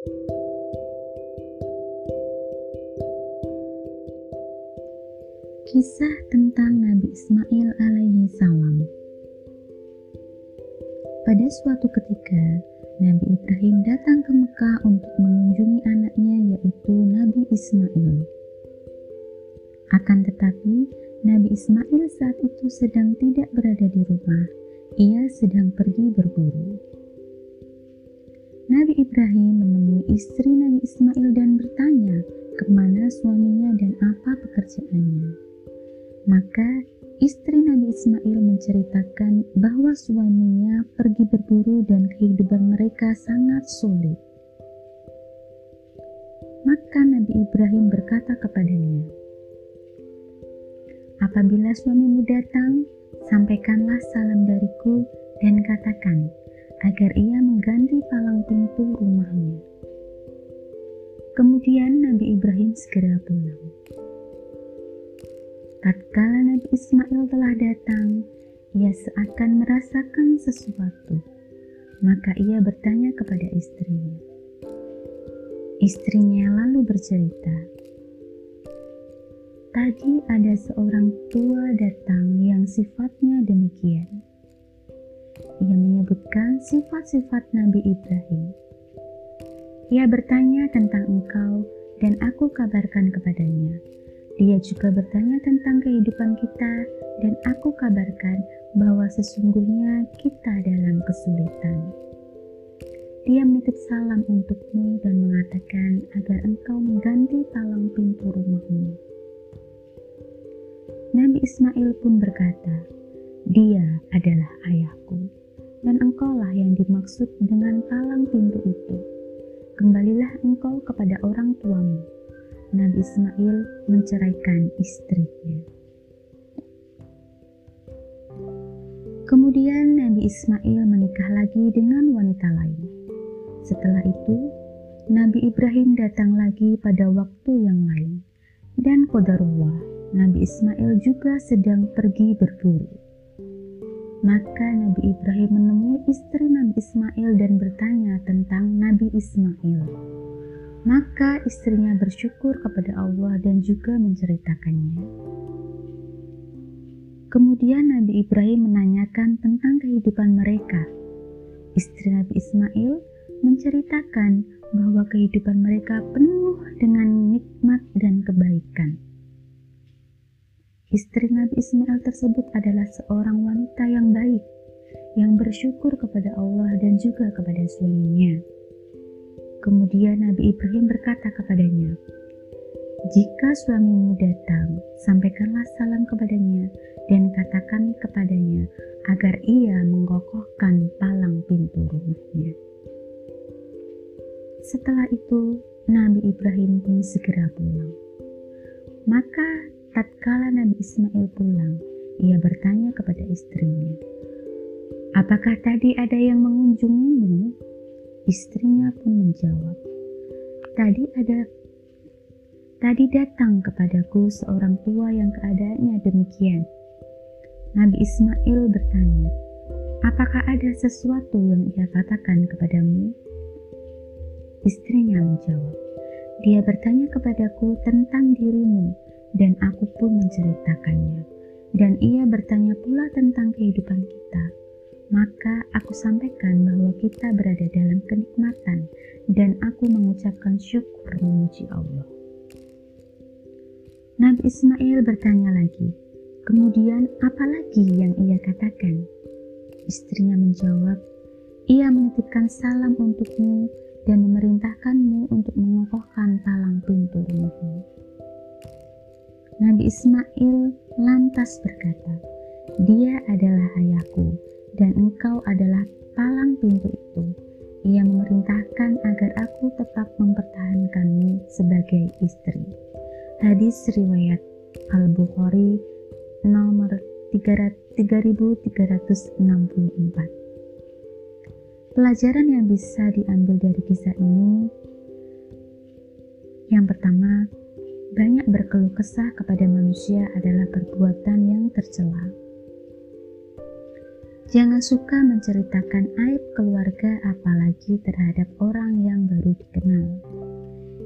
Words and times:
Kisah 0.00 0.16
tentang 6.32 6.80
Nabi 6.80 7.12
Ismail 7.12 7.68
alaihi 7.76 8.24
salam. 8.40 8.80
Pada 11.28 11.44
suatu 11.52 11.84
ketika, 11.92 12.64
Nabi 13.04 13.28
Ibrahim 13.28 13.84
datang 13.84 14.24
ke 14.24 14.32
Mekah 14.32 14.88
untuk 14.88 15.12
mengunjungi 15.20 15.84
anaknya 15.84 16.56
yaitu 16.56 16.94
Nabi 17.04 17.44
Ismail. 17.52 18.24
Akan 19.92 20.24
tetapi, 20.24 20.88
Nabi 21.28 21.52
Ismail 21.52 22.08
saat 22.16 22.40
itu 22.40 22.72
sedang 22.72 23.20
tidak 23.20 23.52
berada 23.52 23.84
di 23.84 24.00
rumah. 24.08 24.48
Ia 24.96 25.28
sedang 25.28 25.76
pergi 25.76 26.08
berburu. 26.08 26.89
Nabi 28.70 29.02
Ibrahim 29.02 29.66
menemui 29.66 30.06
istri 30.14 30.46
Nabi 30.46 30.78
Ismail 30.86 31.34
dan 31.34 31.58
bertanya 31.58 32.22
ke 32.54 32.70
mana 32.70 33.10
suaminya 33.10 33.74
dan 33.82 33.98
apa 33.98 34.30
pekerjaannya. 34.46 35.34
Maka 36.30 36.86
istri 37.18 37.66
Nabi 37.66 37.90
Ismail 37.90 38.38
menceritakan 38.38 39.42
bahwa 39.58 39.90
suaminya 39.98 40.86
pergi 40.94 41.26
berburu 41.26 41.82
dan 41.82 42.06
kehidupan 42.14 42.70
mereka 42.70 43.10
sangat 43.18 43.66
sulit. 43.66 44.14
Maka 46.62 47.02
Nabi 47.10 47.42
Ibrahim 47.42 47.90
berkata 47.90 48.38
kepadanya, 48.38 49.02
Apabila 51.26 51.74
suamimu 51.74 52.22
datang, 52.22 52.86
sampaikanlah 53.26 53.98
salam 54.14 54.46
dariku 54.46 55.02
dan 55.42 55.58
katakan 55.66 56.30
agar 56.80 57.10
ia 57.16 57.38
mengganti 57.40 58.00
palang 58.08 58.40
pintu 58.48 58.96
rumahnya. 58.96 59.60
Kemudian 61.36 62.04
Nabi 62.04 62.36
Ibrahim 62.36 62.72
segera 62.72 63.20
pulang. 63.24 63.60
Tatkala 65.80 66.40
Nabi 66.44 66.68
Ismail 66.72 67.28
telah 67.32 67.52
datang, 67.56 68.24
ia 68.76 68.92
seakan 68.92 69.64
merasakan 69.64 70.36
sesuatu. 70.36 71.20
Maka 72.00 72.32
ia 72.40 72.60
bertanya 72.64 73.12
kepada 73.16 73.48
istrinya. 73.52 74.16
Istrinya 75.80 76.64
lalu 76.64 76.84
bercerita, 76.84 77.80
Tadi 79.70 80.18
ada 80.26 80.50
seorang 80.58 81.14
tua 81.30 81.70
datang 81.78 82.42
yang 82.42 82.66
sifatnya 82.66 83.46
demikian. 83.46 84.29
Ia 85.60 85.76
menyebutkan 85.76 86.60
sifat-sifat 86.60 87.48
Nabi 87.56 87.80
Ibrahim. 87.84 88.52
Ia 89.90 90.06
bertanya 90.06 90.70
tentang 90.70 91.04
engkau 91.08 91.66
dan 91.98 92.16
aku 92.22 92.48
kabarkan 92.52 93.12
kepadanya 93.12 93.80
dia 94.40 94.56
juga 94.64 94.88
bertanya 94.88 95.36
tentang 95.44 95.84
kehidupan 95.84 96.32
kita, 96.40 96.72
dan 97.20 97.36
aku 97.44 97.76
kabarkan 97.76 98.40
bahwa 98.72 99.04
sesungguhnya 99.12 100.08
kita 100.16 100.64
dalam 100.64 101.04
kesulitan. 101.04 101.92
Dia 103.28 103.44
menitip 103.44 103.76
salam 103.84 104.24
untukmu 104.24 104.96
dan 105.04 105.20
mengatakan 105.20 106.08
agar 106.16 106.40
engkau 106.48 106.80
mengganti 106.80 107.44
palang 107.52 107.92
pintu 107.92 108.32
rumahmu. 108.32 108.96
Nabi 111.12 111.38
Ismail 111.44 112.00
pun 112.00 112.16
berkata, 112.16 112.88
"Dia 113.50 113.98
adalah 114.14 114.50
ayahku, 114.70 115.26
dan 115.82 115.98
engkaulah 115.98 116.54
yang 116.54 116.78
dimaksud 116.78 117.26
dengan 117.42 117.82
palang 117.90 118.30
pintu 118.30 118.62
itu. 118.62 118.96
Kembalilah 119.74 120.38
engkau 120.46 120.78
kepada 120.86 121.18
orang 121.26 121.58
tuamu." 121.58 121.98
Nabi 122.70 123.02
Ismail 123.02 123.56
menceraikan 123.90 124.70
istrinya. 124.78 125.58
Kemudian 129.26 129.98
Nabi 129.98 130.30
Ismail 130.30 130.86
menikah 130.86 131.30
lagi 131.34 131.74
dengan 131.74 132.14
wanita 132.14 132.46
lain. 132.46 132.82
Setelah 133.66 134.06
itu, 134.06 134.36
Nabi 135.10 135.50
Ibrahim 135.50 135.98
datang 135.98 136.38
lagi 136.38 136.78
pada 136.78 137.10
waktu 137.10 137.52
yang 137.66 137.82
lain. 137.90 138.22
Dan 138.78 139.10
kodarullah, 139.10 139.74
Nabi 140.14 140.46
Ismail 140.46 141.02
juga 141.02 141.42
sedang 141.42 141.90
pergi 141.98 142.38
berburu. 142.38 143.09
Maka 144.20 144.66
Nabi 144.76 145.16
Ibrahim 145.16 145.50
menemui 145.56 146.04
istri 146.04 146.44
Nabi 146.44 146.76
Ismail 146.76 147.40
dan 147.40 147.56
bertanya 147.56 148.20
tentang 148.28 148.76
Nabi 148.76 149.08
Ismail. 149.16 149.80
Maka 150.84 151.40
istrinya 151.48 151.96
bersyukur 151.96 152.60
kepada 152.60 153.00
Allah 153.00 153.40
dan 153.40 153.64
juga 153.64 153.96
menceritakannya. 153.96 155.00
Kemudian 157.32 157.96
Nabi 157.96 158.20
Ibrahim 158.20 158.68
menanyakan 158.68 159.40
tentang 159.40 159.80
kehidupan 159.80 160.36
mereka. 160.36 160.84
Istri 161.72 162.12
Nabi 162.12 162.32
Ismail 162.36 162.92
menceritakan 163.40 164.44
bahwa 164.76 165.02
kehidupan 165.08 165.64
mereka 165.64 166.04
penuh 166.12 166.60
dengan 166.76 167.32
nikmat 167.32 167.80
dan 167.96 168.20
kebaikan. 168.20 169.09
Istri 170.90 171.30
Nabi 171.30 171.54
Ismail 171.54 172.02
tersebut 172.02 172.50
adalah 172.50 172.82
seorang 172.90 173.46
wanita 173.46 173.86
yang 173.86 174.10
baik, 174.10 174.42
yang 175.14 175.38
bersyukur 175.38 175.94
kepada 175.94 176.34
Allah 176.34 176.66
dan 176.82 176.98
juga 176.98 177.30
kepada 177.30 177.62
suaminya. 177.78 178.42
Kemudian 179.62 180.18
Nabi 180.18 180.50
Ibrahim 180.50 180.90
berkata 180.90 181.30
kepadanya, 181.30 181.94
"Jika 183.14 183.48
suamimu 183.62 184.18
datang, 184.18 184.82
sampaikanlah 185.06 185.62
salam 185.78 186.02
kepadanya 186.10 186.66
dan 187.06 187.30
katakan 187.38 187.94
kepadanya 188.02 188.66
agar 189.14 189.38
ia 189.46 189.86
mengokohkan 189.86 190.90
palang 190.98 191.38
pintu 191.46 191.86
rumahnya." 191.86 192.50
Setelah 194.66 195.06
itu, 195.14 195.62
Nabi 195.86 196.34
Ibrahim 196.34 196.82
pun 196.82 196.98
segera 196.98 197.46
pulang. 197.54 197.94
Maka, 199.06 199.70
tatkala 199.92 200.50
Nabi 200.54 200.76
Ismail 200.78 201.26
pulang, 201.34 201.78
ia 202.22 202.36
bertanya 202.38 202.94
kepada 202.94 203.22
istrinya, 203.26 203.94
"Apakah 205.18 205.58
tadi 205.62 205.94
ada 205.98 206.16
yang 206.16 206.42
mengunjungimu?" 206.42 207.54
Istrinya 208.28 208.94
pun 209.00 209.12
menjawab, 209.26 209.76
"Tadi 210.78 211.04
ada 211.18 211.46
Tadi 212.80 213.12
datang 213.12 213.60
kepadaku 213.60 214.32
seorang 214.32 214.80
tua 214.88 215.12
yang 215.12 215.28
keadaannya 215.36 216.00
demikian. 216.00 216.64
Nabi 217.76 217.92
Ismail 218.00 218.72
bertanya, 218.72 219.28
Apakah 220.00 220.40
ada 220.48 220.72
sesuatu 220.80 221.36
yang 221.44 221.68
ia 221.76 221.84
katakan 221.92 222.48
kepadamu? 222.48 223.12
Istrinya 224.64 225.20
menjawab, 225.20 225.76
Dia 226.40 226.64
bertanya 226.64 227.04
kepadaku 227.12 227.76
tentang 227.84 228.32
dirimu, 228.32 228.96
dan 229.36 229.58
aku 229.62 229.86
pun 229.98 230.18
menceritakannya. 230.18 231.22
Dan 231.70 231.98
ia 232.02 232.26
bertanya 232.26 232.74
pula 232.82 233.06
tentang 233.14 233.54
kehidupan 233.54 234.02
kita 234.02 234.44
maka 235.10 235.66
aku 235.74 235.90
sampaikan 235.90 236.62
bahwa 236.62 236.94
kita 237.02 237.34
berada 237.34 237.66
dalam 237.74 237.98
kenikmatan 238.06 238.86
dan 239.26 239.58
aku 239.58 239.90
mengucapkan 239.90 240.54
syukur 240.62 241.10
memuji 241.18 241.66
Allah. 241.74 242.06
Nabi 244.22 244.46
Ismail 244.46 245.02
bertanya 245.02 245.50
lagi, 245.50 245.90
kemudian 246.46 247.10
apa 247.26 247.42
lagi 247.42 247.84
yang 247.90 248.14
ia 248.22 248.38
katakan? 248.38 249.02
Istrinya 249.90 250.38
menjawab, 250.38 251.02
ia 251.66 251.90
menitipkan 251.90 252.46
salam 252.46 252.94
untukmu 252.94 253.66
dan 254.06 254.22
memerintahkanmu 254.22 254.99
Nabi 259.80 259.96
Ismail 259.96 260.76
lantas 261.00 261.56
berkata, 261.64 262.12
dia 262.84 263.16
adalah 263.32 263.64
ayahku 263.80 264.36
dan 264.76 264.92
engkau 264.92 265.40
adalah 265.48 265.88
palang 266.12 266.52
pintu 266.60 266.92
itu. 266.92 267.24
Ia 267.88 268.04
memerintahkan 268.04 269.00
agar 269.00 269.30
aku 269.40 269.72
tetap 269.80 270.12
mempertahankanmu 270.20 271.48
sebagai 271.48 272.12
istri. 272.20 272.60
Hadis 273.40 273.88
riwayat 273.96 274.44
Al-Bukhari 274.92 275.80
nomor 276.44 277.00
3364. 277.32 279.40
Pelajaran 281.96 282.46
yang 282.52 282.68
bisa 282.68 283.08
diambil 283.16 283.56
dari 283.56 283.80
kisah 283.88 284.12
ini 284.20 284.68
yang 286.70 286.86
pertama, 286.86 287.50
banyak 288.10 288.42
berkeluh 288.50 288.90
kesah 288.98 289.30
kepada 289.38 289.62
manusia 289.70 290.26
adalah 290.34 290.66
perbuatan 290.74 291.38
yang 291.46 291.64
tercela. 291.70 292.26
Jangan 294.50 294.82
suka 294.82 295.14
menceritakan 295.22 296.10
aib 296.10 296.42
keluarga 296.58 297.22
apalagi 297.22 298.02
terhadap 298.02 298.50
orang 298.58 298.98
yang 299.06 299.30
baru 299.30 299.54
dikenal. 299.54 300.06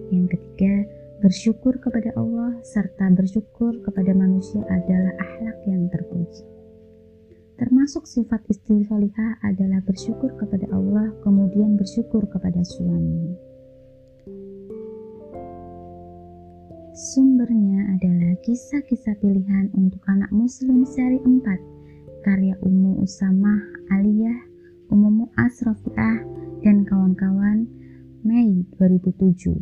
Yang 0.08 0.26
ketiga, 0.32 0.74
bersyukur 1.20 1.76
kepada 1.76 2.08
Allah 2.16 2.56
serta 2.64 3.12
bersyukur 3.12 3.84
kepada 3.84 4.16
manusia 4.16 4.64
adalah 4.64 5.12
akhlak 5.20 5.60
yang 5.68 5.92
terpuji. 5.92 6.44
Termasuk 7.60 8.08
sifat 8.08 8.48
istri 8.48 8.82
adalah 9.44 9.80
bersyukur 9.84 10.32
kepada 10.40 10.64
Allah 10.72 11.12
kemudian 11.20 11.76
bersyukur 11.76 12.24
kepada 12.32 12.64
suami. 12.64 13.53
Sumbernya 16.94 17.98
adalah 17.98 18.38
kisah-kisah 18.46 19.18
pilihan 19.18 19.66
untuk 19.74 19.98
anak 20.06 20.30
muslim 20.30 20.86
seri 20.86 21.18
4 21.18 21.42
karya 22.22 22.54
Ummu 22.62 23.02
Usamah 23.02 23.58
Aliyah, 23.98 24.38
Ummu 24.94 25.26
Asrafiah, 25.34 26.22
dan 26.62 26.86
kawan-kawan 26.86 27.66
Mei 28.22 28.62
2007 28.78 29.58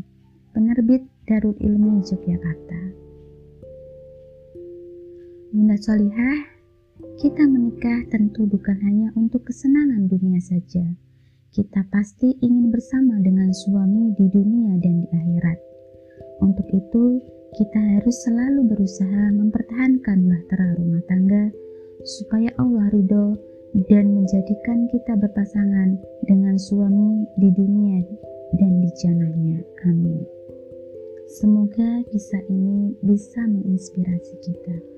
Penerbit 0.53 1.09
Darul 1.25 1.57
Ilmi 1.57 2.05
Yogyakarta 2.05 2.81
Bunda 5.57 5.81
Solihah, 5.81 6.37
kita 7.17 7.49
menikah 7.49 8.13
tentu 8.13 8.45
bukan 8.45 8.77
hanya 8.85 9.09
untuk 9.17 9.49
kesenangan 9.49 10.05
dunia 10.05 10.37
saja. 10.37 10.85
Kita 11.49 11.81
pasti 11.89 12.37
ingin 12.45 12.69
bersama 12.69 13.17
dengan 13.25 13.49
suami 13.57 14.13
di 14.21 14.29
dunia 14.29 14.77
dan 14.85 15.01
di 15.01 15.09
akhirat. 15.09 15.72
Untuk 16.41 16.65
itu, 16.73 17.21
kita 17.53 17.81
harus 17.99 18.17
selalu 18.25 18.73
berusaha 18.73 19.25
mempertahankan 19.37 20.25
bahtera 20.25 20.73
rumah 20.81 21.03
tangga 21.05 21.53
supaya 22.01 22.49
Allah 22.57 22.89
ridho 22.89 23.37
dan 23.89 24.17
menjadikan 24.17 24.89
kita 24.89 25.17
berpasangan 25.17 26.01
dengan 26.29 26.57
suami 26.57 27.29
di 27.37 27.49
dunia 27.53 28.01
dan 28.57 28.73
di 28.81 28.91
janahnya. 28.97 29.61
Amin. 29.89 30.25
Semoga 31.29 32.05
kisah 32.13 32.45
ini 32.53 32.93
bisa 33.01 33.41
menginspirasi 33.49 34.35
kita. 34.45 34.92